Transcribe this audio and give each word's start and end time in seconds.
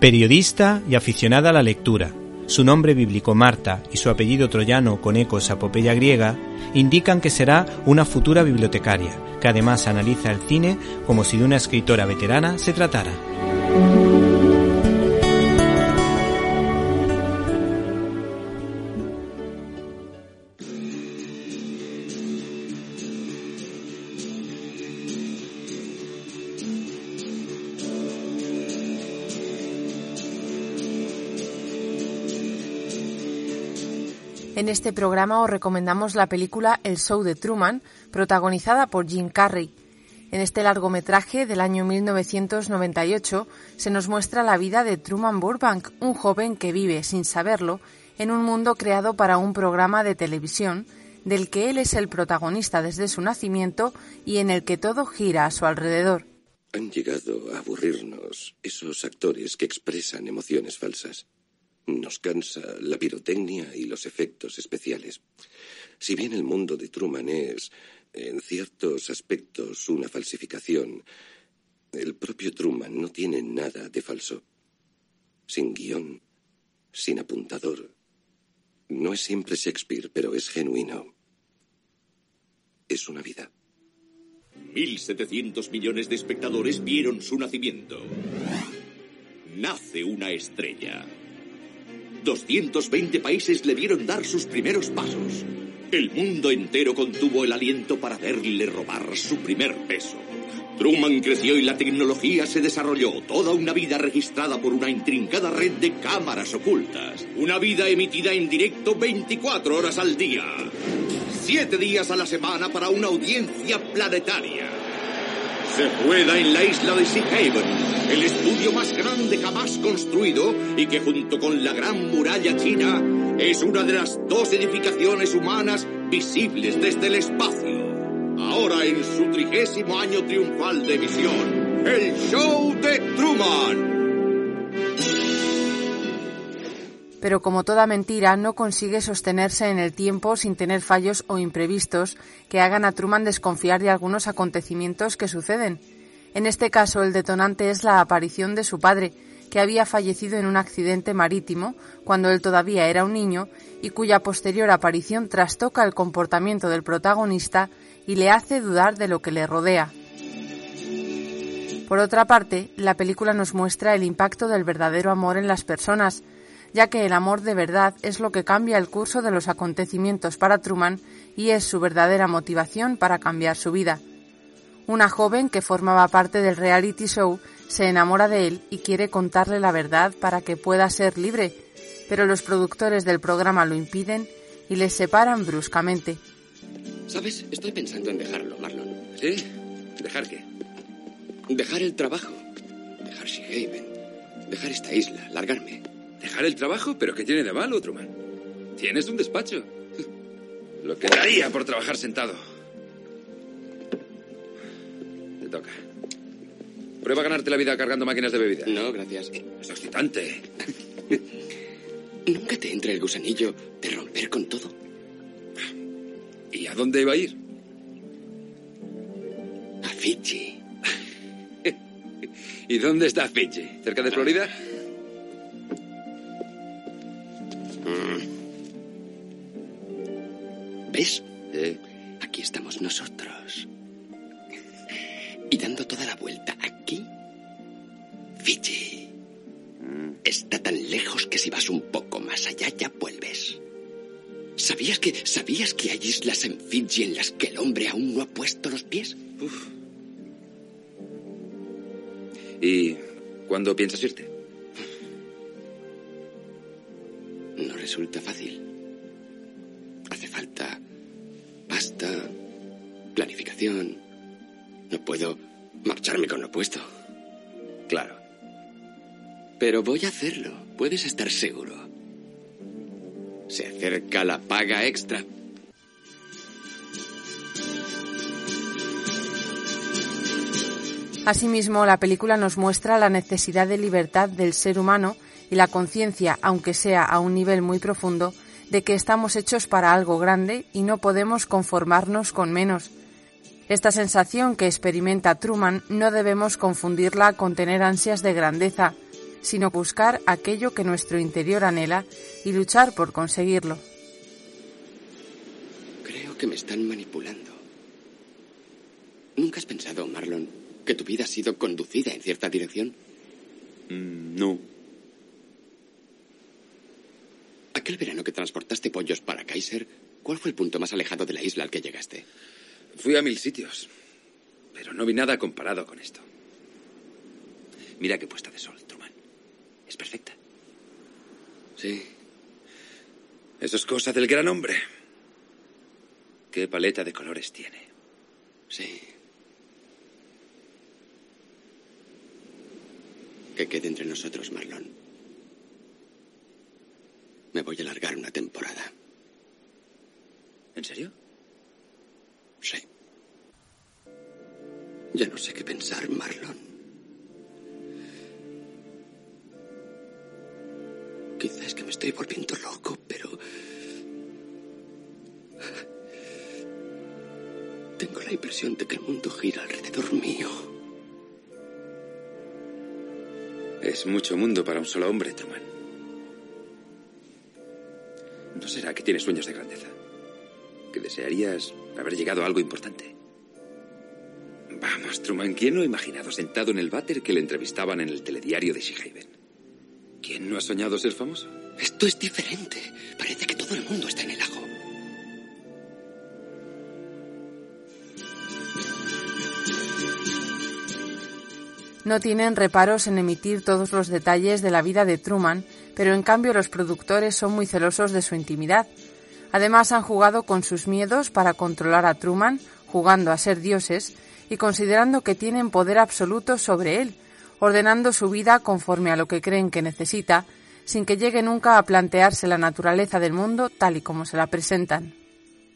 Periodista 0.00 0.80
y 0.88 0.94
aficionada 0.94 1.50
a 1.50 1.52
la 1.52 1.62
lectura, 1.64 2.12
su 2.46 2.62
nombre 2.62 2.94
bíblico 2.94 3.34
Marta 3.34 3.82
y 3.92 3.96
su 3.96 4.10
apellido 4.10 4.48
troyano 4.48 5.00
con 5.00 5.16
ecos 5.16 5.50
a 5.50 5.54
apopeya 5.54 5.92
griega 5.94 6.36
indican 6.72 7.20
que 7.20 7.30
será 7.30 7.66
una 7.84 8.04
futura 8.04 8.44
bibliotecaria, 8.44 9.10
que 9.40 9.48
además 9.48 9.88
analiza 9.88 10.30
el 10.30 10.38
cine 10.42 10.78
como 11.04 11.24
si 11.24 11.36
de 11.36 11.44
una 11.44 11.56
escritora 11.56 12.06
veterana 12.06 12.58
se 12.58 12.72
tratara. 12.72 13.10
En 34.58 34.68
este 34.68 34.92
programa 34.92 35.40
os 35.40 35.48
recomendamos 35.48 36.16
la 36.16 36.26
película 36.26 36.80
El 36.82 36.98
Show 36.98 37.22
de 37.22 37.36
Truman, 37.36 37.80
protagonizada 38.10 38.88
por 38.88 39.08
Jim 39.08 39.28
Carrey. 39.28 39.72
En 40.32 40.40
este 40.40 40.64
largometraje 40.64 41.46
del 41.46 41.60
año 41.60 41.84
1998 41.84 43.46
se 43.76 43.90
nos 43.90 44.08
muestra 44.08 44.42
la 44.42 44.58
vida 44.58 44.82
de 44.82 44.96
Truman 44.96 45.38
Burbank, 45.38 45.90
un 46.00 46.12
joven 46.12 46.56
que 46.56 46.72
vive, 46.72 47.04
sin 47.04 47.24
saberlo, 47.24 47.78
en 48.18 48.32
un 48.32 48.42
mundo 48.42 48.74
creado 48.74 49.14
para 49.14 49.38
un 49.38 49.52
programa 49.52 50.02
de 50.02 50.16
televisión 50.16 50.88
del 51.24 51.50
que 51.50 51.70
él 51.70 51.78
es 51.78 51.94
el 51.94 52.08
protagonista 52.08 52.82
desde 52.82 53.06
su 53.06 53.20
nacimiento 53.20 53.94
y 54.26 54.38
en 54.38 54.50
el 54.50 54.64
que 54.64 54.76
todo 54.76 55.06
gira 55.06 55.46
a 55.46 55.52
su 55.52 55.66
alrededor. 55.66 56.26
Han 56.72 56.90
llegado 56.90 57.54
a 57.54 57.58
aburrirnos 57.58 58.56
esos 58.64 59.04
actores 59.04 59.56
que 59.56 59.66
expresan 59.66 60.26
emociones 60.26 60.78
falsas. 60.78 61.26
Nos 61.88 62.18
cansa 62.18 62.76
la 62.80 62.98
pirotecnia 62.98 63.74
y 63.74 63.84
los 63.84 64.04
efectos 64.04 64.58
especiales. 64.58 65.22
Si 65.98 66.14
bien 66.14 66.34
el 66.34 66.44
mundo 66.44 66.76
de 66.76 66.88
Truman 66.88 67.30
es, 67.30 67.72
en 68.12 68.42
ciertos 68.42 69.08
aspectos, 69.08 69.88
una 69.88 70.06
falsificación, 70.06 71.02
el 71.92 72.14
propio 72.14 72.52
Truman 72.52 73.00
no 73.00 73.08
tiene 73.08 73.40
nada 73.40 73.88
de 73.88 74.02
falso. 74.02 74.42
Sin 75.46 75.72
guion, 75.72 76.20
sin 76.92 77.20
apuntador. 77.20 77.90
No 78.90 79.14
es 79.14 79.22
siempre 79.22 79.56
Shakespeare, 79.56 80.10
pero 80.12 80.34
es 80.34 80.50
genuino. 80.50 81.14
Es 82.86 83.08
una 83.08 83.22
vida. 83.22 83.50
1.700 84.74 85.70
millones 85.70 86.10
de 86.10 86.16
espectadores 86.16 86.84
vieron 86.84 87.22
su 87.22 87.38
nacimiento. 87.38 87.98
Nace 89.56 90.04
una 90.04 90.30
estrella. 90.30 91.06
220 92.24 93.20
países 93.20 93.64
le 93.66 93.74
vieron 93.74 94.06
dar 94.06 94.24
sus 94.24 94.46
primeros 94.46 94.90
pasos. 94.90 95.44
El 95.90 96.10
mundo 96.10 96.50
entero 96.50 96.94
contuvo 96.94 97.44
el 97.44 97.52
aliento 97.52 97.98
para 97.98 98.18
verle 98.18 98.66
robar 98.66 99.16
su 99.16 99.36
primer 99.38 99.74
peso. 99.86 100.16
Truman 100.78 101.20
creció 101.20 101.56
y 101.56 101.62
la 101.62 101.76
tecnología 101.76 102.46
se 102.46 102.60
desarrolló, 102.60 103.20
toda 103.22 103.52
una 103.52 103.72
vida 103.72 103.98
registrada 103.98 104.60
por 104.60 104.72
una 104.72 104.88
intrincada 104.88 105.50
red 105.50 105.72
de 105.72 105.94
cámaras 105.94 106.54
ocultas. 106.54 107.26
Una 107.36 107.58
vida 107.58 107.88
emitida 107.88 108.32
en 108.32 108.48
directo 108.48 108.94
24 108.94 109.76
horas 109.76 109.98
al 109.98 110.16
día. 110.16 110.44
Siete 111.42 111.78
días 111.78 112.10
a 112.10 112.16
la 112.16 112.26
semana 112.26 112.68
para 112.68 112.90
una 112.90 113.08
audiencia 113.08 113.82
planetaria. 113.92 114.77
Se 115.78 115.88
juega 116.04 116.36
en 116.36 116.52
la 116.52 116.64
isla 116.64 116.96
de 116.96 117.06
Sea 117.06 117.22
Haven, 117.22 118.10
el 118.10 118.24
estudio 118.24 118.72
más 118.72 118.92
grande 118.92 119.38
jamás 119.38 119.78
construido 119.78 120.52
y 120.76 120.86
que 120.86 120.98
junto 120.98 121.38
con 121.38 121.62
la 121.62 121.72
Gran 121.72 122.10
Muralla 122.10 122.56
China 122.56 123.00
es 123.38 123.62
una 123.62 123.84
de 123.84 123.92
las 123.92 124.18
dos 124.28 124.52
edificaciones 124.52 125.36
humanas 125.36 125.86
visibles 126.10 126.80
desde 126.80 127.06
el 127.06 127.14
espacio. 127.14 127.94
Ahora 128.40 128.84
en 128.84 129.04
su 129.04 129.30
trigésimo 129.30 130.00
año 130.00 130.24
triunfal 130.24 130.84
de 130.84 130.94
emisión, 130.96 131.86
el 131.86 132.12
show 132.28 132.74
de 132.74 132.98
Truman. 133.14 133.97
Pero 137.20 137.42
como 137.42 137.64
toda 137.64 137.86
mentira, 137.86 138.36
no 138.36 138.52
consigue 138.52 139.00
sostenerse 139.00 139.68
en 139.68 139.78
el 139.78 139.92
tiempo 139.92 140.36
sin 140.36 140.54
tener 140.56 140.80
fallos 140.80 141.24
o 141.26 141.38
imprevistos 141.38 142.16
que 142.48 142.60
hagan 142.60 142.84
a 142.84 142.92
Truman 142.92 143.24
desconfiar 143.24 143.80
de 143.80 143.90
algunos 143.90 144.28
acontecimientos 144.28 145.16
que 145.16 145.28
suceden. 145.28 145.80
En 146.34 146.46
este 146.46 146.70
caso, 146.70 147.02
el 147.02 147.12
detonante 147.12 147.70
es 147.70 147.82
la 147.82 148.00
aparición 148.00 148.54
de 148.54 148.64
su 148.64 148.78
padre, 148.78 149.12
que 149.48 149.60
había 149.60 149.86
fallecido 149.86 150.38
en 150.38 150.46
un 150.46 150.56
accidente 150.56 151.14
marítimo 151.14 151.74
cuando 152.04 152.30
él 152.30 152.40
todavía 152.40 152.86
era 152.88 153.04
un 153.04 153.12
niño 153.12 153.48
y 153.82 153.90
cuya 153.90 154.22
posterior 154.22 154.70
aparición 154.70 155.28
trastoca 155.28 155.84
el 155.84 155.94
comportamiento 155.94 156.68
del 156.68 156.82
protagonista 156.82 157.70
y 158.06 158.16
le 158.16 158.30
hace 158.30 158.60
dudar 158.60 158.96
de 158.96 159.08
lo 159.08 159.20
que 159.20 159.32
le 159.32 159.46
rodea. 159.46 159.90
Por 161.88 161.98
otra 161.98 162.26
parte, 162.26 162.70
la 162.76 162.94
película 162.94 163.32
nos 163.32 163.54
muestra 163.54 163.94
el 163.94 164.02
impacto 164.02 164.46
del 164.46 164.64
verdadero 164.64 165.10
amor 165.10 165.38
en 165.38 165.48
las 165.48 165.64
personas, 165.64 166.22
ya 166.72 166.88
que 166.88 167.06
el 167.06 167.12
amor 167.12 167.42
de 167.42 167.54
verdad 167.54 167.94
es 168.02 168.20
lo 168.20 168.32
que 168.32 168.44
cambia 168.44 168.78
el 168.78 168.88
curso 168.88 169.22
de 169.22 169.30
los 169.30 169.48
acontecimientos 169.48 170.36
para 170.36 170.58
Truman 170.58 171.00
y 171.36 171.50
es 171.50 171.64
su 171.64 171.80
verdadera 171.80 172.26
motivación 172.26 172.96
para 172.96 173.18
cambiar 173.18 173.56
su 173.56 173.72
vida. 173.72 174.00
Una 174.86 175.08
joven 175.08 175.50
que 175.50 175.60
formaba 175.60 176.08
parte 176.08 176.40
del 176.40 176.56
reality 176.56 177.06
show 177.06 177.38
se 177.68 177.88
enamora 177.88 178.28
de 178.28 178.46
él 178.46 178.62
y 178.70 178.78
quiere 178.78 179.10
contarle 179.10 179.60
la 179.60 179.72
verdad 179.72 180.14
para 180.18 180.40
que 180.40 180.56
pueda 180.56 180.88
ser 180.88 181.18
libre, 181.18 181.54
pero 182.08 182.24
los 182.24 182.42
productores 182.42 183.04
del 183.04 183.20
programa 183.20 183.66
lo 183.66 183.74
impiden 183.74 184.26
y 184.68 184.76
les 184.76 184.94
separan 184.94 185.44
bruscamente. 185.44 186.16
¿Sabes? 187.06 187.44
Estoy 187.50 187.72
pensando 187.72 188.10
en 188.10 188.18
dejarlo, 188.18 188.56
Marlon. 188.58 188.88
¿Sí? 189.20 189.36
¿Dejar 190.02 190.28
qué? 190.28 190.44
Dejar 191.48 191.82
el 191.82 191.94
trabajo. 191.94 192.32
Dejar 193.04 193.26
Haven. 193.46 193.86
Dejar 194.50 194.70
esta 194.70 194.92
isla. 194.92 195.28
Largarme. 195.30 195.87
¿Dejar 196.28 196.44
el 196.44 196.56
trabajo? 196.56 196.98
¿Pero 196.98 197.14
qué 197.14 197.24
tiene 197.24 197.42
de 197.42 197.54
malo, 197.54 197.80
Truman? 197.80 198.06
Tienes 198.76 199.08
un 199.08 199.16
despacho. 199.16 199.64
Lo 200.84 200.98
que 200.98 201.08
daría 201.08 201.48
por 201.48 201.64
trabajar 201.64 201.96
sentado. 201.96 202.34
Te 205.40 205.48
toca. 205.48 205.70
Prueba 207.02 207.22
a 207.22 207.24
ganarte 207.24 207.48
la 207.48 207.56
vida 207.56 207.78
cargando 207.78 208.04
máquinas 208.04 208.30
de 208.30 208.38
bebida. 208.38 208.66
No, 208.66 208.92
gracias. 208.92 209.32
Es 209.62 209.70
excitante. 209.70 210.42
¿Nunca 212.26 212.58
te 212.58 212.72
entra 212.72 212.92
el 212.92 213.00
gusanillo 213.00 213.54
de 213.80 213.88
romper 213.88 214.28
con 214.28 214.44
todo? 214.44 214.70
¿Y 216.52 216.66
a 216.66 216.74
dónde 216.74 217.00
iba 217.00 217.12
a 217.14 217.16
ir? 217.16 217.34
A 219.82 219.88
Fiji. 219.88 220.60
¿Y 222.68 222.78
dónde 222.78 223.06
está 223.06 223.26
Fiji? 223.28 223.66
¿Cerca 223.82 224.02
de 224.02 224.10
Florida? 224.10 224.46
Nosotros. 232.88 233.68
Y 235.50 235.58
dando 235.58 235.86
toda 235.86 236.06
la 236.06 236.16
vuelta 236.16 236.56
aquí, 236.62 237.04
Fiji. 238.42 239.10
Está 240.24 240.58
tan 240.58 240.76
lejos 240.90 241.26
que 241.26 241.36
si 241.36 241.50
vas 241.50 241.68
un 241.68 241.82
poco 241.82 242.18
más 242.18 242.46
allá 242.46 242.68
ya 242.74 242.88
vuelves. 242.88 243.60
¿Sabías 244.56 244.98
que, 244.98 245.14
¿Sabías 245.24 245.74
que 245.74 245.90
hay 245.90 246.00
islas 246.02 246.44
en 246.46 246.58
Fiji 246.58 247.02
en 247.02 247.14
las 247.14 247.30
que 247.32 247.48
el 247.48 247.58
hombre 247.58 247.88
aún 247.88 248.14
no 248.14 248.22
ha 248.22 248.26
puesto 248.26 248.70
los 248.70 248.84
pies? 248.84 249.16
¿Y 252.62 252.94
cuándo 253.48 253.76
piensas 253.76 254.02
irte? 254.02 254.26
No 257.58 257.74
resulta 257.76 258.20
fácil. 258.22 258.67
Planificación. 263.18 263.98
No 264.92 264.98
puedo 265.00 265.36
marcharme 265.84 266.28
con 266.28 266.40
lo 266.40 266.52
puesto. 266.52 266.78
Claro. 267.88 268.16
Pero 269.58 269.82
voy 269.82 270.04
a 270.04 270.08
hacerlo. 270.08 270.52
Puedes 270.76 271.04
estar 271.04 271.28
seguro. 271.28 271.74
Se 273.48 273.66
acerca 273.66 274.22
la 274.22 274.38
paga 274.38 274.84
extra. 274.84 275.24
Asimismo, 281.26 281.86
la 281.86 281.96
película 281.96 282.36
nos 282.36 282.56
muestra 282.56 283.00
la 283.00 283.10
necesidad 283.10 283.66
de 283.66 283.78
libertad 283.78 284.28
del 284.28 284.52
ser 284.52 284.78
humano 284.78 285.16
y 285.50 285.56
la 285.56 285.66
conciencia, 285.66 286.38
aunque 286.40 286.72
sea 286.72 287.02
a 287.02 287.18
un 287.18 287.34
nivel 287.34 287.62
muy 287.62 287.80
profundo, 287.80 288.32
de 288.70 288.84
que 288.84 288.94
estamos 288.94 289.34
hechos 289.34 289.66
para 289.66 289.92
algo 289.92 290.18
grande 290.18 290.66
y 290.72 290.82
no 290.82 290.98
podemos 290.98 291.46
conformarnos 291.46 292.32
con 292.32 292.52
menos. 292.52 292.92
Esta 293.68 293.92
sensación 293.92 294.56
que 294.56 294.66
experimenta 294.66 295.38
Truman 295.38 295.84
no 295.90 296.10
debemos 296.10 296.56
confundirla 296.56 297.34
con 297.34 297.54
tener 297.54 297.82
ansias 297.82 298.22
de 298.22 298.32
grandeza, 298.32 298.94
sino 299.42 299.70
buscar 299.70 300.22
aquello 300.24 300.72
que 300.72 300.84
nuestro 300.84 301.18
interior 301.18 301.64
anhela 301.64 302.06
y 302.46 302.52
luchar 302.52 302.94
por 302.94 303.12
conseguirlo. 303.12 303.78
Creo 306.02 306.38
que 306.38 306.46
me 306.46 306.54
están 306.54 306.88
manipulando. 306.88 307.52
¿Nunca 309.36 309.60
has 309.60 309.66
pensado, 309.66 310.06
Marlon, 310.06 310.48
que 310.86 310.94
tu 310.94 311.04
vida 311.04 311.24
ha 311.24 311.28
sido 311.28 311.58
conducida 311.58 312.10
en 312.10 312.22
cierta 312.22 312.48
dirección? 312.48 312.94
Mm, 313.90 314.34
no. 314.34 314.58
Aquel 317.74 317.98
verano 317.98 318.24
que 318.24 318.32
transportaste 318.32 318.90
pollos 318.90 319.20
para 319.20 319.44
Kaiser, 319.44 319.86
¿cuál 320.22 320.38
fue 320.38 320.50
el 320.50 320.54
punto 320.54 320.80
más 320.80 320.94
alejado 320.94 321.26
de 321.26 321.34
la 321.34 321.42
isla 321.42 321.64
al 321.64 321.70
que 321.70 321.82
llegaste? 321.82 322.24
Fui 322.98 323.14
a 323.16 323.22
mil 323.22 323.38
sitios, 323.38 323.88
pero 324.74 324.92
no 324.92 325.06
vi 325.06 325.14
nada 325.14 325.38
comparado 325.38 325.86
con 325.86 325.98
esto. 326.00 326.20
Mira 328.00 328.18
qué 328.18 328.26
puesta 328.26 328.50
de 328.50 328.58
sol, 328.58 328.76
Truman. 328.86 329.12
Es 329.86 329.96
perfecta. 329.96 330.32
Sí. 331.76 332.02
Eso 333.60 333.76
es 333.76 333.86
cosa 333.86 334.12
del 334.12 334.26
gran 334.26 334.48
hombre. 334.48 334.76
¿Qué 336.50 336.66
paleta 336.66 337.04
de 337.04 337.12
colores 337.12 337.52
tiene? 337.52 337.88
Sí. 338.68 339.00
Que 343.56 343.68
quede 343.68 343.88
entre 343.88 344.06
nosotros, 344.06 344.50
Marlon. 344.50 344.88
Me 347.52 347.62
voy 347.62 347.76
a 347.78 347.82
alargar 347.82 348.16
una 348.16 348.30
temporada. 348.30 348.92
¿En 350.74 350.84
serio? 350.84 351.12
Sí. 352.60 352.78
Ya 355.14 355.26
no 355.26 355.36
sé 355.36 355.52
qué 355.52 355.64
pensar, 355.64 356.08
Marlon. 356.08 356.56
Quizás 361.38 361.66
es 361.66 361.74
que 361.74 361.84
me 361.84 361.90
estoy 361.90 362.12
volviendo 362.12 362.54
loco, 362.56 362.96
pero... 363.06 363.30
Tengo 367.98 368.20
la 368.20 368.32
impresión 368.32 368.76
de 368.76 368.86
que 368.86 368.94
el 368.94 369.02
mundo 369.02 369.28
gira 369.30 369.62
alrededor 369.62 370.12
mío. 370.12 370.48
Es 373.82 374.06
mucho 374.06 374.36
mundo 374.36 374.64
para 374.64 374.78
un 374.78 374.86
solo 374.86 375.08
hombre, 375.08 375.32
Truman. 375.32 375.62
¿No 378.60 378.68
será 378.68 378.94
que 378.94 379.02
tienes 379.02 379.24
sueños 379.24 379.46
de 379.46 379.52
grandeza? 379.52 379.87
¿Que 380.92 381.00
desearías 381.00 381.74
haber 381.98 382.16
llegado 382.16 382.42
a 382.42 382.46
algo 382.46 382.60
importante? 382.60 383.14
Vamos, 384.80 385.22
Truman, 385.22 385.54
¿quién 385.54 385.74
no 385.74 385.82
ha 385.82 385.84
imaginado 385.84 386.30
sentado 386.30 386.70
en 386.70 386.78
el 386.78 386.90
váter 386.90 387.22
que 387.22 387.32
le 387.32 387.40
entrevistaban 387.40 388.00
en 388.00 388.08
el 388.08 388.22
telediario 388.22 388.72
de 388.72 388.80
Sheehaven? 388.80 389.28
¿Quién 390.22 390.48
no 390.48 390.56
ha 390.56 390.60
soñado 390.60 390.98
ser 390.98 391.12
famoso? 391.12 391.48
Esto 391.78 392.06
es 392.06 392.18
diferente. 392.18 392.78
Parece 393.16 393.46
que 393.46 393.54
todo 393.54 393.74
el 393.74 393.84
mundo 393.84 394.08
está 394.08 394.22
en 394.22 394.30
el 394.30 394.40
ajo. 394.40 394.60
No 402.04 402.20
tienen 402.20 402.56
reparos 402.56 403.06
en 403.06 403.18
emitir 403.18 403.62
todos 403.62 403.92
los 403.92 404.08
detalles 404.08 404.62
de 404.62 404.70
la 404.70 404.80
vida 404.80 405.04
de 405.04 405.18
Truman, 405.18 405.62
pero 405.94 406.14
en 406.14 406.22
cambio 406.22 406.54
los 406.54 406.70
productores 406.70 407.36
son 407.36 407.52
muy 407.52 407.66
celosos 407.66 408.12
de 408.12 408.22
su 408.22 408.34
intimidad. 408.34 408.86
Además 409.52 409.92
han 409.92 410.02
jugado 410.02 410.42
con 410.42 410.62
sus 410.62 410.86
miedos 410.86 411.30
para 411.30 411.54
controlar 411.54 412.06
a 412.06 412.14
Truman, 412.14 412.60
jugando 412.86 413.32
a 413.32 413.38
ser 413.38 413.60
dioses 413.60 414.14
y 414.50 414.56
considerando 414.56 415.22
que 415.22 415.34
tienen 415.34 415.70
poder 415.70 415.98
absoluto 415.98 416.58
sobre 416.58 417.00
él, 417.00 417.14
ordenando 417.58 418.12
su 418.12 418.30
vida 418.30 418.60
conforme 418.60 419.10
a 419.10 419.16
lo 419.16 419.26
que 419.26 419.40
creen 419.40 419.70
que 419.70 419.82
necesita, 419.82 420.44
sin 420.84 421.04
que 421.04 421.16
llegue 421.16 421.42
nunca 421.42 421.76
a 421.76 421.82
plantearse 421.82 422.46
la 422.46 422.58
naturaleza 422.58 423.20
del 423.20 423.32
mundo 423.32 423.68
tal 423.68 423.96
y 423.96 424.00
como 424.00 424.24
se 424.24 424.36
la 424.36 424.46
presentan. 424.46 425.14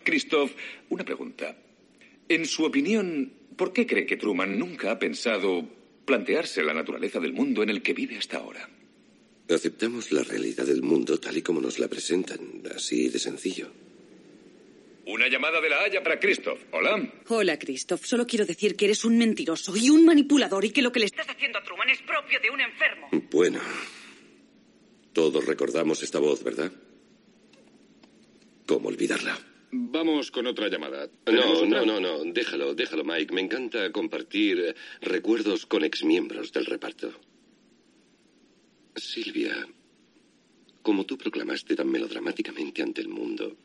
Christoph, 0.05 0.53
una 0.91 1.05
pregunta. 1.05 1.55
En 2.29 2.47
su 2.47 2.65
opinión, 2.65 3.33
¿por 3.57 3.73
qué 3.73 3.87
cree 3.87 4.07
que 4.07 4.17
Truman 4.17 4.59
nunca 4.59 4.91
ha 4.91 4.99
pensado 4.99 5.65
plantearse 6.05 6.63
la 6.63 6.75
naturaleza 6.75 7.21
del 7.21 7.33
mundo 7.33 7.63
en 7.63 7.69
el 7.69 7.83
que 7.83 7.93
vive 7.93 8.17
hasta 8.17 8.39
ahora? 8.39 8.69
Aceptamos 9.49 10.13
la 10.13 10.23
realidad 10.23 10.65
del 10.65 10.83
mundo 10.83 11.19
tal 11.19 11.37
y 11.37 11.43
como 11.43 11.61
nos 11.61 11.79
la 11.79 11.89
presentan, 11.89 12.63
así 12.75 13.09
de 13.09 13.19
sencillo. 13.19 13.71
Una 15.07 15.29
llamada 15.29 15.61
de 15.61 15.69
la 15.69 15.83
Haya 15.83 16.03
para 16.03 16.19
Christoph. 16.19 16.61
Hola. 16.71 17.13
Hola, 17.29 17.59
Christoph. 17.59 18.05
Solo 18.05 18.27
quiero 18.27 18.47
decir 18.47 18.77
que 18.77 18.85
eres 18.85 19.05
un 19.05 19.19
mentiroso 19.19 19.77
y 19.77 19.91
un 19.91 20.05
manipulador 20.05 20.65
y 20.65 20.71
que 20.71 20.81
lo 20.81 20.93
que 20.93 21.01
le 21.01 21.07
estás 21.07 21.29
haciendo 21.29 21.59
a 21.59 21.63
Truman 21.63 21.91
es 21.91 22.01
propio 22.03 22.39
de 22.41 22.51
un 22.51 22.61
enfermo. 22.61 23.09
Bueno, 23.31 23.61
todos 25.13 25.45
recordamos 25.45 26.03
esta 26.03 26.21
voz, 26.21 26.45
¿verdad? 26.45 26.71
¿Cómo 28.67 28.89
olvidarla? 28.89 29.39
Vamos 29.73 30.31
con 30.31 30.47
otra 30.47 30.69
llamada. 30.69 31.09
No, 31.27 31.67
no, 31.67 31.85
no, 31.85 31.99
no. 31.99 32.25
Déjalo, 32.25 32.75
déjalo, 32.75 33.05
Mike. 33.05 33.35
Me 33.35 33.41
encanta 33.41 33.91
compartir 33.91 34.77
recuerdos 35.01 35.67
con 35.67 35.83
exmiembros 35.83 36.53
del 36.53 36.67
reparto. 36.67 37.13
Silvia, 38.97 39.67
como 40.83 41.07
tú 41.07 41.17
proclamaste 41.17 41.75
tan 41.75 41.89
melodramáticamente 41.89 42.83
ante 42.83 43.01
el 43.01 43.09
mundo, 43.09 43.57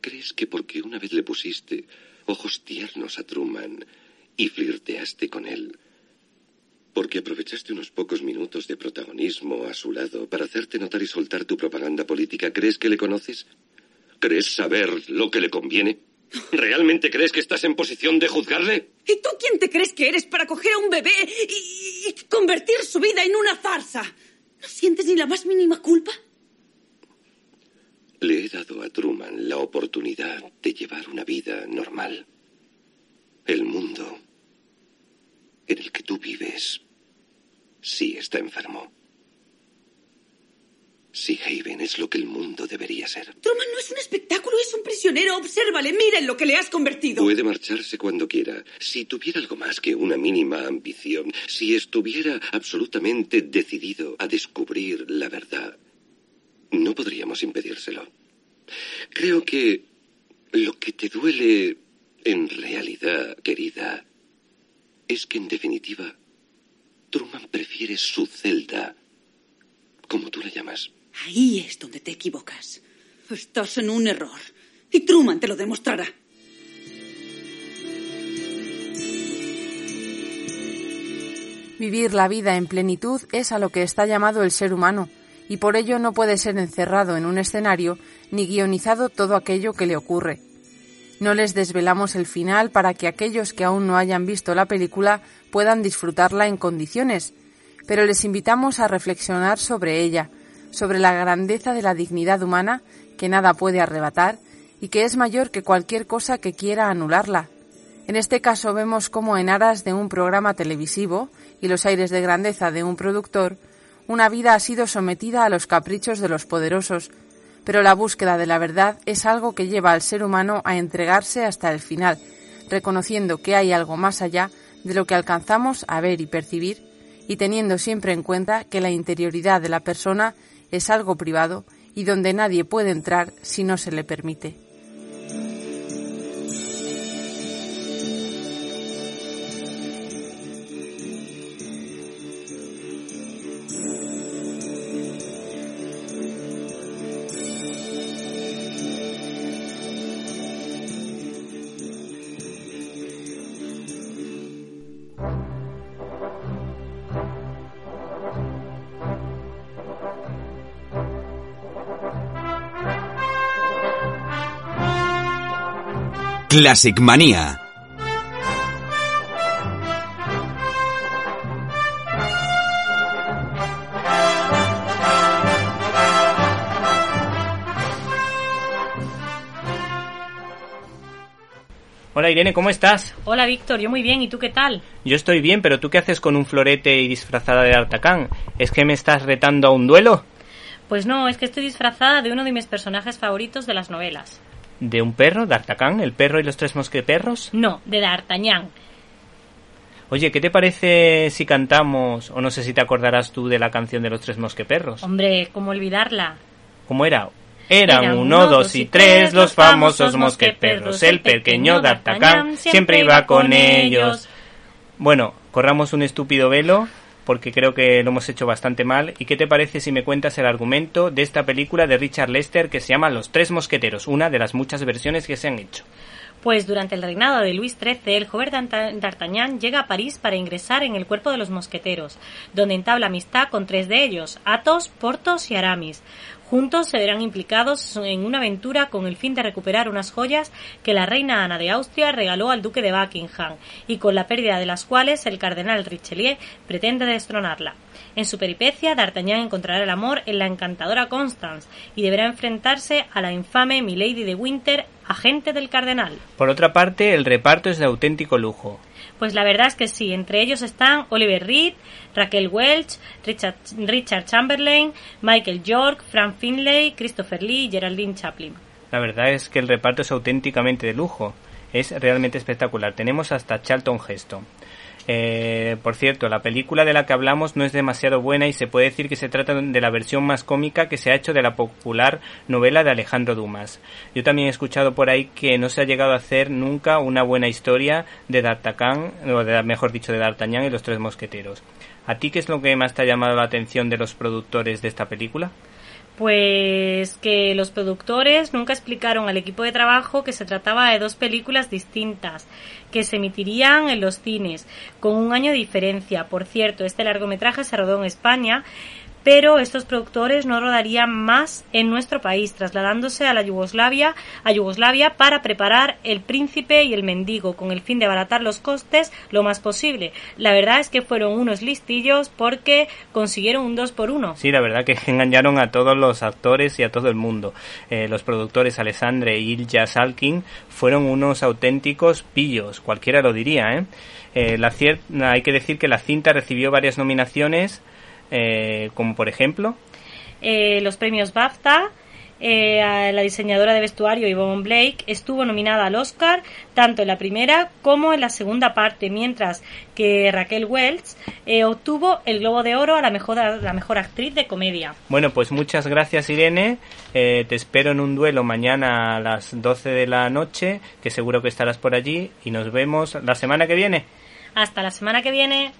¿crees 0.00 0.32
que 0.32 0.46
porque 0.46 0.82
una 0.82 0.98
vez 0.98 1.12
le 1.12 1.22
pusiste 1.22 1.86
ojos 2.26 2.64
tiernos 2.64 3.18
a 3.18 3.24
Truman 3.24 3.84
y 4.36 4.48
flirteaste 4.48 5.28
con 5.28 5.46
él, 5.46 5.78
porque 6.92 7.18
aprovechaste 7.18 7.72
unos 7.72 7.90
pocos 7.90 8.22
minutos 8.22 8.66
de 8.66 8.76
protagonismo 8.76 9.64
a 9.64 9.74
su 9.74 9.92
lado 9.92 10.28
para 10.28 10.44
hacerte 10.44 10.78
notar 10.78 11.02
y 11.02 11.06
soltar 11.06 11.44
tu 11.44 11.56
propaganda 11.56 12.06
política, 12.06 12.52
¿crees 12.52 12.78
que 12.78 12.88
le 12.88 12.96
conoces? 12.96 13.46
¿Crees 14.18 14.54
saber 14.54 15.10
lo 15.10 15.30
que 15.30 15.40
le 15.40 15.50
conviene? 15.50 15.98
¿Realmente 16.52 17.10
crees 17.10 17.32
que 17.32 17.40
estás 17.40 17.64
en 17.64 17.74
posición 17.74 18.18
de 18.18 18.28
juzgarle? 18.28 18.95
¿Y 19.06 19.20
tú 19.22 19.30
quién 19.38 19.58
te 19.58 19.70
crees 19.70 19.92
que 19.92 20.08
eres 20.08 20.26
para 20.26 20.46
coger 20.46 20.72
a 20.72 20.78
un 20.78 20.90
bebé 20.90 21.12
y, 21.48 22.12
convertir 22.28 22.82
su 22.82 22.98
vida 22.98 23.24
en 23.24 23.36
una 23.36 23.54
farsa? 23.56 24.02
¿No 24.02 24.68
sientes 24.68 25.06
ni 25.06 25.14
la 25.14 25.26
más 25.26 25.46
mínima 25.46 25.80
culpa? 25.80 26.10
Le 28.20 28.44
he 28.44 28.48
dado 28.48 28.82
a 28.82 28.90
Truman 28.90 29.48
la 29.48 29.58
oportunidad 29.58 30.42
de 30.60 30.74
llevar 30.74 31.08
una 31.08 31.24
vida 31.24 31.66
normal. 31.66 32.26
El 33.44 33.64
mundo 33.64 34.18
en 35.68 35.78
el 35.78 35.92
que 35.92 36.02
tú 36.02 36.18
vives 36.18 36.80
sí 37.80 38.16
está 38.16 38.38
enfermo. 38.38 38.92
Si 41.16 41.40
Haven 41.42 41.80
es 41.80 41.98
lo 41.98 42.10
que 42.10 42.18
el 42.18 42.26
mundo 42.26 42.66
debería 42.66 43.08
ser. 43.08 43.34
Truman 43.36 43.66
no 43.72 43.78
es 43.78 43.90
un 43.90 43.96
espectáculo, 43.96 44.58
es 44.58 44.74
un 44.74 44.82
prisionero. 44.82 45.38
Obsérvale, 45.38 45.94
mira 45.94 46.18
en 46.18 46.26
lo 46.26 46.36
que 46.36 46.44
le 46.44 46.56
has 46.56 46.68
convertido. 46.68 47.24
Puede 47.24 47.42
marcharse 47.42 47.96
cuando 47.96 48.28
quiera. 48.28 48.62
Si 48.78 49.06
tuviera 49.06 49.40
algo 49.40 49.56
más 49.56 49.80
que 49.80 49.94
una 49.94 50.18
mínima 50.18 50.66
ambición, 50.66 51.32
si 51.46 51.74
estuviera 51.74 52.38
absolutamente 52.52 53.40
decidido 53.40 54.14
a 54.18 54.28
descubrir 54.28 55.10
la 55.10 55.30
verdad, 55.30 55.78
no 56.72 56.94
podríamos 56.94 57.42
impedírselo. 57.42 58.06
Creo 59.08 59.42
que 59.42 59.84
lo 60.52 60.78
que 60.78 60.92
te 60.92 61.08
duele 61.08 61.78
en 62.24 62.46
realidad, 62.50 63.38
querida, 63.38 64.04
es 65.08 65.26
que 65.26 65.38
en 65.38 65.48
definitiva, 65.48 66.14
Truman 67.08 67.48
prefiere 67.50 67.96
su 67.96 68.26
celda, 68.26 68.94
como 70.08 70.28
tú 70.28 70.40
la 70.40 70.50
llamas. 70.50 70.90
Ahí 71.24 71.64
es 71.66 71.78
donde 71.78 72.00
te 72.00 72.10
equivocas. 72.10 72.82
Estás 73.30 73.78
en 73.78 73.90
un 73.90 74.06
error. 74.06 74.40
Y 74.90 75.00
Truman 75.00 75.40
te 75.40 75.48
lo 75.48 75.56
demostrará. 75.56 76.06
Vivir 81.78 82.14
la 82.14 82.28
vida 82.28 82.56
en 82.56 82.66
plenitud 82.66 83.20
es 83.32 83.52
a 83.52 83.58
lo 83.58 83.68
que 83.68 83.82
está 83.82 84.06
llamado 84.06 84.42
el 84.42 84.50
ser 84.50 84.72
humano, 84.72 85.10
y 85.48 85.58
por 85.58 85.76
ello 85.76 85.98
no 85.98 86.14
puede 86.14 86.38
ser 86.38 86.56
encerrado 86.58 87.16
en 87.18 87.26
un 87.26 87.36
escenario 87.36 87.98
ni 88.30 88.46
guionizado 88.46 89.10
todo 89.10 89.36
aquello 89.36 89.74
que 89.74 89.86
le 89.86 89.96
ocurre. 89.96 90.40
No 91.20 91.34
les 91.34 91.54
desvelamos 91.54 92.14
el 92.14 92.26
final 92.26 92.70
para 92.70 92.94
que 92.94 93.06
aquellos 93.06 93.52
que 93.52 93.64
aún 93.64 93.86
no 93.86 93.98
hayan 93.98 94.24
visto 94.24 94.54
la 94.54 94.66
película 94.66 95.22
puedan 95.50 95.82
disfrutarla 95.82 96.46
en 96.46 96.56
condiciones, 96.56 97.34
pero 97.86 98.06
les 98.06 98.24
invitamos 98.24 98.80
a 98.80 98.88
reflexionar 98.88 99.58
sobre 99.58 100.00
ella, 100.00 100.30
sobre 100.76 100.98
la 100.98 101.14
grandeza 101.14 101.72
de 101.72 101.80
la 101.80 101.94
dignidad 101.94 102.42
humana 102.42 102.82
que 103.16 103.30
nada 103.30 103.54
puede 103.54 103.80
arrebatar 103.80 104.38
y 104.78 104.88
que 104.88 105.04
es 105.04 105.16
mayor 105.16 105.50
que 105.50 105.62
cualquier 105.62 106.06
cosa 106.06 106.36
que 106.36 106.52
quiera 106.52 106.90
anularla. 106.90 107.48
En 108.06 108.14
este 108.14 108.42
caso 108.42 108.74
vemos 108.74 109.08
cómo 109.08 109.38
en 109.38 109.48
aras 109.48 109.84
de 109.84 109.94
un 109.94 110.10
programa 110.10 110.52
televisivo 110.52 111.30
y 111.62 111.68
los 111.68 111.86
aires 111.86 112.10
de 112.10 112.20
grandeza 112.20 112.70
de 112.70 112.84
un 112.84 112.94
productor, 112.94 113.56
una 114.06 114.28
vida 114.28 114.52
ha 114.52 114.60
sido 114.60 114.86
sometida 114.86 115.44
a 115.44 115.48
los 115.48 115.66
caprichos 115.66 116.18
de 116.18 116.28
los 116.28 116.44
poderosos, 116.44 117.10
pero 117.64 117.82
la 117.82 117.94
búsqueda 117.94 118.36
de 118.36 118.46
la 118.46 118.58
verdad 118.58 118.98
es 119.06 119.24
algo 119.24 119.54
que 119.54 119.68
lleva 119.68 119.92
al 119.92 120.02
ser 120.02 120.22
humano 120.22 120.60
a 120.66 120.76
entregarse 120.76 121.46
hasta 121.46 121.72
el 121.72 121.80
final, 121.80 122.18
reconociendo 122.68 123.38
que 123.38 123.56
hay 123.56 123.72
algo 123.72 123.96
más 123.96 124.20
allá 124.20 124.50
de 124.84 124.92
lo 124.92 125.06
que 125.06 125.14
alcanzamos 125.14 125.86
a 125.88 126.02
ver 126.02 126.20
y 126.20 126.26
percibir, 126.26 126.86
y 127.26 127.36
teniendo 127.36 127.78
siempre 127.78 128.12
en 128.12 128.22
cuenta 128.22 128.64
que 128.64 128.80
la 128.80 128.90
interioridad 128.90 129.60
de 129.60 129.70
la 129.70 129.80
persona 129.80 130.34
es 130.70 130.90
algo 130.90 131.16
privado 131.16 131.64
y 131.94 132.04
donde 132.04 132.32
nadie 132.32 132.64
puede 132.64 132.90
entrar 132.90 133.32
si 133.42 133.64
no 133.64 133.78
se 133.78 133.92
le 133.92 134.04
permite. 134.04 134.65
Classic 166.48 166.98
Manía. 167.00 167.60
Hola 182.14 182.30
Irene, 182.30 182.52
¿cómo 182.52 182.70
estás? 182.70 183.14
Hola 183.24 183.44
Víctor, 183.44 183.80
yo 183.80 183.90
muy 183.90 184.02
bien, 184.02 184.22
¿y 184.22 184.28
tú 184.28 184.38
qué 184.38 184.48
tal? 184.48 184.82
Yo 185.04 185.16
estoy 185.16 185.40
bien, 185.40 185.60
pero 185.62 185.80
¿tú 185.80 185.90
qué 185.90 185.98
haces 185.98 186.20
con 186.20 186.36
un 186.36 186.46
florete 186.46 186.96
y 187.00 187.08
disfrazada 187.08 187.64
de 187.64 187.74
Artacán? 187.74 188.28
¿Es 188.56 188.70
que 188.70 188.84
me 188.84 188.92
estás 188.92 189.24
retando 189.24 189.66
a 189.66 189.72
un 189.72 189.88
duelo? 189.88 190.24
Pues 190.88 191.06
no, 191.06 191.26
es 191.28 191.38
que 191.38 191.44
estoy 191.44 191.64
disfrazada 191.64 192.22
de 192.22 192.30
uno 192.30 192.44
de 192.44 192.52
mis 192.52 192.66
personajes 192.66 193.18
favoritos 193.18 193.66
de 193.66 193.74
las 193.74 193.90
novelas. 193.90 194.40
¿De 194.80 195.00
un 195.00 195.14
perro? 195.14 195.46
¿D'Artagnan? 195.46 196.00
¿El 196.00 196.12
perro 196.12 196.38
y 196.38 196.42
los 196.42 196.56
tres 196.56 196.76
mosqueperros? 196.76 197.50
No, 197.52 197.80
de 197.84 198.00
D'Artagnan. 198.00 198.68
Oye, 200.08 200.30
¿qué 200.30 200.40
te 200.40 200.50
parece 200.50 201.30
si 201.30 201.46
cantamos, 201.46 202.30
o 202.30 202.40
no 202.40 202.50
sé 202.50 202.62
si 202.62 202.72
te 202.72 202.80
acordarás 202.80 203.32
tú 203.32 203.48
de 203.48 203.58
la 203.58 203.70
canción 203.70 204.02
de 204.02 204.10
los 204.10 204.20
tres 204.20 204.38
mosqueperros? 204.38 205.02
Hombre, 205.02 205.48
¿cómo 205.52 205.72
olvidarla? 205.72 206.36
¿Cómo 206.86 207.04
era? 207.06 207.28
Eran 207.68 208.16
uno, 208.16 208.46
dos 208.46 208.76
y 208.76 208.84
tres 208.84 209.34
los 209.34 209.54
famosos 209.54 210.14
mosqueperros. 210.14 211.02
El 211.02 211.20
pequeño 211.20 211.80
D'Artagnan 211.80 212.56
siempre 212.56 213.00
iba 213.00 213.26
con 213.26 213.52
ellos. 213.52 214.28
Bueno, 214.98 215.34
corramos 215.50 215.92
un 215.92 216.02
estúpido 216.02 216.48
velo 216.48 216.86
porque 217.26 217.52
creo 217.52 217.74
que 217.74 218.02
lo 218.02 218.10
hemos 218.10 218.28
hecho 218.30 218.46
bastante 218.46 218.84
mal. 218.84 219.12
¿Y 219.18 219.26
qué 219.26 219.36
te 219.36 219.48
parece 219.48 219.80
si 219.80 219.92
me 219.92 220.04
cuentas 220.04 220.38
el 220.38 220.46
argumento 220.46 221.10
de 221.10 221.22
esta 221.22 221.44
película 221.44 221.86
de 221.86 221.98
Richard 221.98 222.30
Lester 222.30 222.70
que 222.70 222.80
se 222.80 222.88
llama 222.88 223.10
Los 223.10 223.30
Tres 223.30 223.50
Mosqueteros, 223.50 224.06
una 224.06 224.30
de 224.30 224.38
las 224.38 224.54
muchas 224.54 224.84
versiones 224.84 225.26
que 225.26 225.36
se 225.36 225.48
han 225.48 225.58
hecho? 225.58 225.84
Pues 226.42 226.68
durante 226.68 226.94
el 226.94 227.02
reinado 227.02 227.40
de 227.40 227.54
Luis 227.54 227.76
XIII, 227.76 228.14
el 228.14 228.28
joven 228.28 228.68
D'Artagnan 228.68 229.58
llega 229.58 229.80
a 229.80 229.86
París 229.88 230.18
para 230.18 230.36
ingresar 230.36 230.84
en 230.84 230.94
el 230.94 231.04
cuerpo 231.06 231.32
de 231.32 231.38
los 231.38 231.50
mosqueteros, 231.50 232.18
donde 232.54 232.74
entabla 232.74 233.06
amistad 233.06 233.48
con 233.48 233.66
tres 233.66 233.88
de 233.88 234.04
ellos, 234.04 234.38
Athos, 234.44 234.88
Porthos 234.88 235.50
y 235.50 235.56
Aramis. 235.56 236.04
Juntos 236.50 236.88
se 236.88 236.98
verán 236.98 237.22
implicados 237.22 237.96
en 237.96 238.24
una 238.24 238.38
aventura 238.38 238.88
con 238.88 239.08
el 239.08 239.16
fin 239.16 239.34
de 239.34 239.42
recuperar 239.42 239.88
unas 239.88 240.12
joyas 240.12 240.52
que 240.84 240.94
la 240.94 241.04
reina 241.04 241.42
Ana 241.42 241.58
de 241.58 241.70
Austria 241.70 242.12
regaló 242.12 242.50
al 242.50 242.62
duque 242.62 242.82
de 242.82 242.92
Buckingham 242.92 243.56
y 243.88 243.98
con 243.98 244.14
la 244.14 244.28
pérdida 244.28 244.60
de 244.60 244.66
las 244.66 244.84
cuales 244.84 245.26
el 245.26 245.38
cardenal 245.38 245.84
Richelieu 245.84 246.36
pretende 246.68 247.04
destronarla. 247.04 247.74
En 248.14 248.24
su 248.24 248.38
peripecia, 248.38 248.94
D'Artagnan 248.94 249.40
encontrará 249.40 249.82
el 249.82 249.90
amor 249.90 250.22
en 250.26 250.38
la 250.38 250.46
encantadora 250.46 251.08
Constance 251.08 251.68
y 251.96 252.02
deberá 252.02 252.26
enfrentarse 252.26 253.06
a 253.12 253.20
la 253.20 253.32
infame 253.32 253.82
Milady 253.82 254.22
de 254.22 254.36
Winter, 254.36 254.86
agente 255.08 255.52
del 255.52 255.68
cardenal. 255.68 256.12
Por 256.36 256.48
otra 256.48 256.72
parte, 256.72 257.14
el 257.14 257.24
reparto 257.24 257.70
es 257.70 257.78
de 257.78 257.86
auténtico 257.86 258.38
lujo. 258.38 258.78
Pues 259.18 259.34
la 259.34 259.44
verdad 259.44 259.66
es 259.66 259.74
que 259.74 259.88
sí, 259.88 260.12
entre 260.12 260.42
ellos 260.42 260.62
están 260.62 261.06
Oliver 261.08 261.46
Reed, 261.46 261.74
Raquel 262.14 262.48
Welch, 262.48 262.98
Richard, 263.24 264.24
Chamberlain, 264.26 264.92
Michael 265.22 265.62
York, 265.62 266.04
Frank 266.10 266.36
Finlay, 266.38 266.92
Christopher 266.92 267.42
Lee 267.42 267.64
y 267.64 267.70
Geraldine 267.70 268.14
Chaplin. 268.14 268.54
La 268.92 269.00
verdad 269.00 269.30
es 269.32 269.48
que 269.48 269.58
el 269.58 269.68
reparto 269.68 270.02
es 270.02 270.10
auténticamente 270.10 270.86
de 270.86 270.94
lujo. 270.94 271.34
Es 271.72 271.90
realmente 272.00 272.38
espectacular. 272.38 272.94
Tenemos 272.94 273.32
hasta 273.32 273.60
Charlton 273.60 273.98
Heston. 274.06 274.46
Eh, 275.08 275.76
por 275.82 275.94
cierto, 275.94 276.28
la 276.28 276.42
película 276.42 276.84
de 276.84 276.92
la 276.92 277.06
que 277.06 277.12
hablamos 277.12 277.56
no 277.56 277.64
es 277.64 277.72
demasiado 277.72 278.20
buena 278.20 278.48
y 278.48 278.52
se 278.52 278.66
puede 278.66 278.86
decir 278.86 279.08
que 279.08 279.16
se 279.16 279.28
trata 279.28 279.54
de 279.54 279.80
la 279.80 279.90
versión 279.90 280.24
más 280.24 280.42
cómica 280.42 280.88
que 280.88 280.96
se 280.96 281.10
ha 281.10 281.14
hecho 281.14 281.32
de 281.32 281.42
la 281.42 281.54
popular 281.54 282.20
novela 282.48 282.82
de 282.82 282.90
Alejandro 282.90 283.34
Dumas. 283.34 283.80
Yo 284.14 284.24
también 284.24 284.48
he 284.48 284.50
escuchado 284.50 284.94
por 284.94 285.08
ahí 285.08 285.26
que 285.26 285.58
no 285.58 285.68
se 285.68 285.82
ha 285.82 285.84
llegado 285.84 286.12
a 286.12 286.16
hacer 286.16 286.50
nunca 286.50 286.98
una 286.98 287.22
buena 287.22 287.46
historia 287.46 288.04
de 288.28 288.42
D'Artagnan, 288.42 289.12
o 289.28 289.44
de, 289.44 289.62
mejor 289.62 289.92
dicho, 289.92 290.12
de 290.12 290.18
D'Artagnan 290.18 290.64
y 290.64 290.70
los 290.70 290.82
tres 290.82 290.98
mosqueteros. 290.98 291.62
¿A 292.06 292.16
ti 292.16 292.30
qué 292.30 292.38
es 292.38 292.48
lo 292.48 292.60
que 292.60 292.74
más 292.76 292.94
te 292.94 293.02
ha 293.02 293.06
llamado 293.06 293.36
la 293.36 293.44
atención 293.44 293.88
de 293.88 293.98
los 293.98 294.14
productores 294.14 294.82
de 294.82 294.88
esta 294.88 295.06
película? 295.06 295.50
Pues 296.16 297.18
que 297.18 297.54
los 297.54 297.70
productores 297.70 298.54
nunca 298.54 298.72
explicaron 298.72 299.28
al 299.28 299.36
equipo 299.36 299.62
de 299.62 299.72
trabajo 299.72 300.24
que 300.24 300.32
se 300.32 300.46
trataba 300.46 300.90
de 300.90 300.98
dos 300.98 301.14
películas 301.14 301.68
distintas, 301.68 302.46
que 302.90 303.04
se 303.04 303.16
emitirían 303.16 303.90
en 303.90 304.00
los 304.00 304.20
cines, 304.20 304.66
con 304.98 305.14
un 305.14 305.34
año 305.34 305.50
de 305.50 305.58
diferencia. 305.58 306.28
Por 306.28 306.46
cierto, 306.46 306.84
este 306.84 307.04
largometraje 307.04 307.64
se 307.64 307.76
rodó 307.76 307.98
en 307.98 308.06
España 308.06 308.64
pero 309.26 309.58
estos 309.58 309.84
productores 309.84 310.46
no 310.46 310.60
rodarían 310.60 311.12
más 311.12 311.64
en 311.72 311.90
nuestro 311.90 312.20
país, 312.20 312.54
trasladándose 312.54 313.26
a 313.26 313.34
la 313.34 313.42
Yugoslavia, 313.42 314.14
a 314.44 314.52
Yugoslavia 314.52 315.16
para 315.16 315.42
preparar 315.42 315.96
El 316.04 316.20
Príncipe 316.20 316.84
y 316.84 316.94
El 316.94 317.02
Mendigo, 317.02 317.56
con 317.56 317.72
el 317.72 317.80
fin 317.80 317.98
de 317.98 318.04
abaratar 318.04 318.40
los 318.40 318.60
costes 318.60 319.12
lo 319.32 319.42
más 319.42 319.58
posible. 319.58 320.12
La 320.36 320.52
verdad 320.52 320.78
es 320.78 320.90
que 320.90 321.02
fueron 321.02 321.32
unos 321.32 321.60
listillos 321.60 322.28
porque 322.28 322.86
consiguieron 323.10 323.64
un 323.64 323.74
2 323.74 323.90
por 323.90 324.12
1 324.12 324.36
Sí, 324.36 324.52
la 324.52 324.60
verdad 324.60 324.84
que 324.84 324.96
engañaron 325.10 325.58
a 325.58 325.72
todos 325.72 325.96
los 325.96 326.22
actores 326.22 326.78
y 326.78 326.84
a 326.84 326.92
todo 326.92 327.08
el 327.08 327.16
mundo. 327.16 327.52
Eh, 327.90 328.06
los 328.06 328.22
productores 328.22 328.78
Alessandre 328.78 329.40
y 329.40 329.50
Ilja 329.50 329.88
Salkin 329.88 330.44
fueron 330.68 331.02
unos 331.02 331.42
auténticos 331.42 332.22
pillos, 332.22 332.80
cualquiera 332.80 333.22
lo 333.22 333.32
diría, 333.32 333.72
¿eh? 333.72 333.86
eh 334.36 334.56
hay 335.22 335.42
que 335.42 335.50
decir 335.50 335.78
que 335.80 335.88
la 335.88 335.98
cinta 335.98 336.32
recibió 336.32 336.70
varias 336.70 336.96
nominaciones 336.96 337.82
eh, 338.30 338.90
como 338.94 339.14
por 339.14 339.28
ejemplo 339.28 339.74
eh, 340.40 340.80
los 340.82 340.96
premios 340.96 341.32
BAFTA. 341.32 341.90
Eh, 342.38 343.12
la 343.14 343.22
diseñadora 343.22 343.72
de 343.72 343.80
vestuario 343.80 344.28
Yvonne 344.28 344.62
Blake 344.62 344.98
estuvo 345.06 345.46
nominada 345.46 345.86
al 345.86 345.94
Oscar 345.94 346.42
tanto 346.74 347.00
en 347.00 347.08
la 347.08 347.16
primera 347.16 347.70
como 347.80 348.12
en 348.12 348.20
la 348.20 348.28
segunda 348.28 348.74
parte, 348.74 349.08
mientras 349.08 349.62
que 349.94 350.30
Raquel 350.30 350.66
Welch 350.66 351.16
obtuvo 351.64 352.18
el 352.26 352.40
Globo 352.40 352.62
de 352.62 352.76
Oro 352.76 352.94
a 352.94 353.00
la 353.00 353.10
mejor, 353.10 353.38
la 353.38 353.72
mejor 353.72 353.96
actriz 353.96 354.34
de 354.34 354.46
comedia. 354.46 354.94
Bueno, 355.08 355.30
pues 355.30 355.50
muchas 355.50 355.86
gracias 355.86 356.28
Irene. 356.28 356.76
te 357.14 357.54
espero 357.54 357.92
en 357.92 358.00
un 358.00 358.14
duelo 358.14 358.44
mañana 358.44 359.16
a 359.16 359.20
las 359.20 359.58
12 359.58 359.88
de 359.88 360.06
la 360.06 360.28
noche, 360.28 360.82
que 361.02 361.08
seguro 361.08 361.40
que 361.40 361.48
estarás 361.48 361.78
por 361.78 361.94
allí 361.94 362.30
y 362.44 362.50
nos 362.50 362.70
vemos 362.70 363.14
la 363.14 363.34
semana 363.34 363.66
que 363.66 363.76
viene. 363.76 364.04
Hasta 364.54 364.82
la 364.82 364.90
semana 364.90 365.22
que 365.22 365.30
viene. 365.30 365.72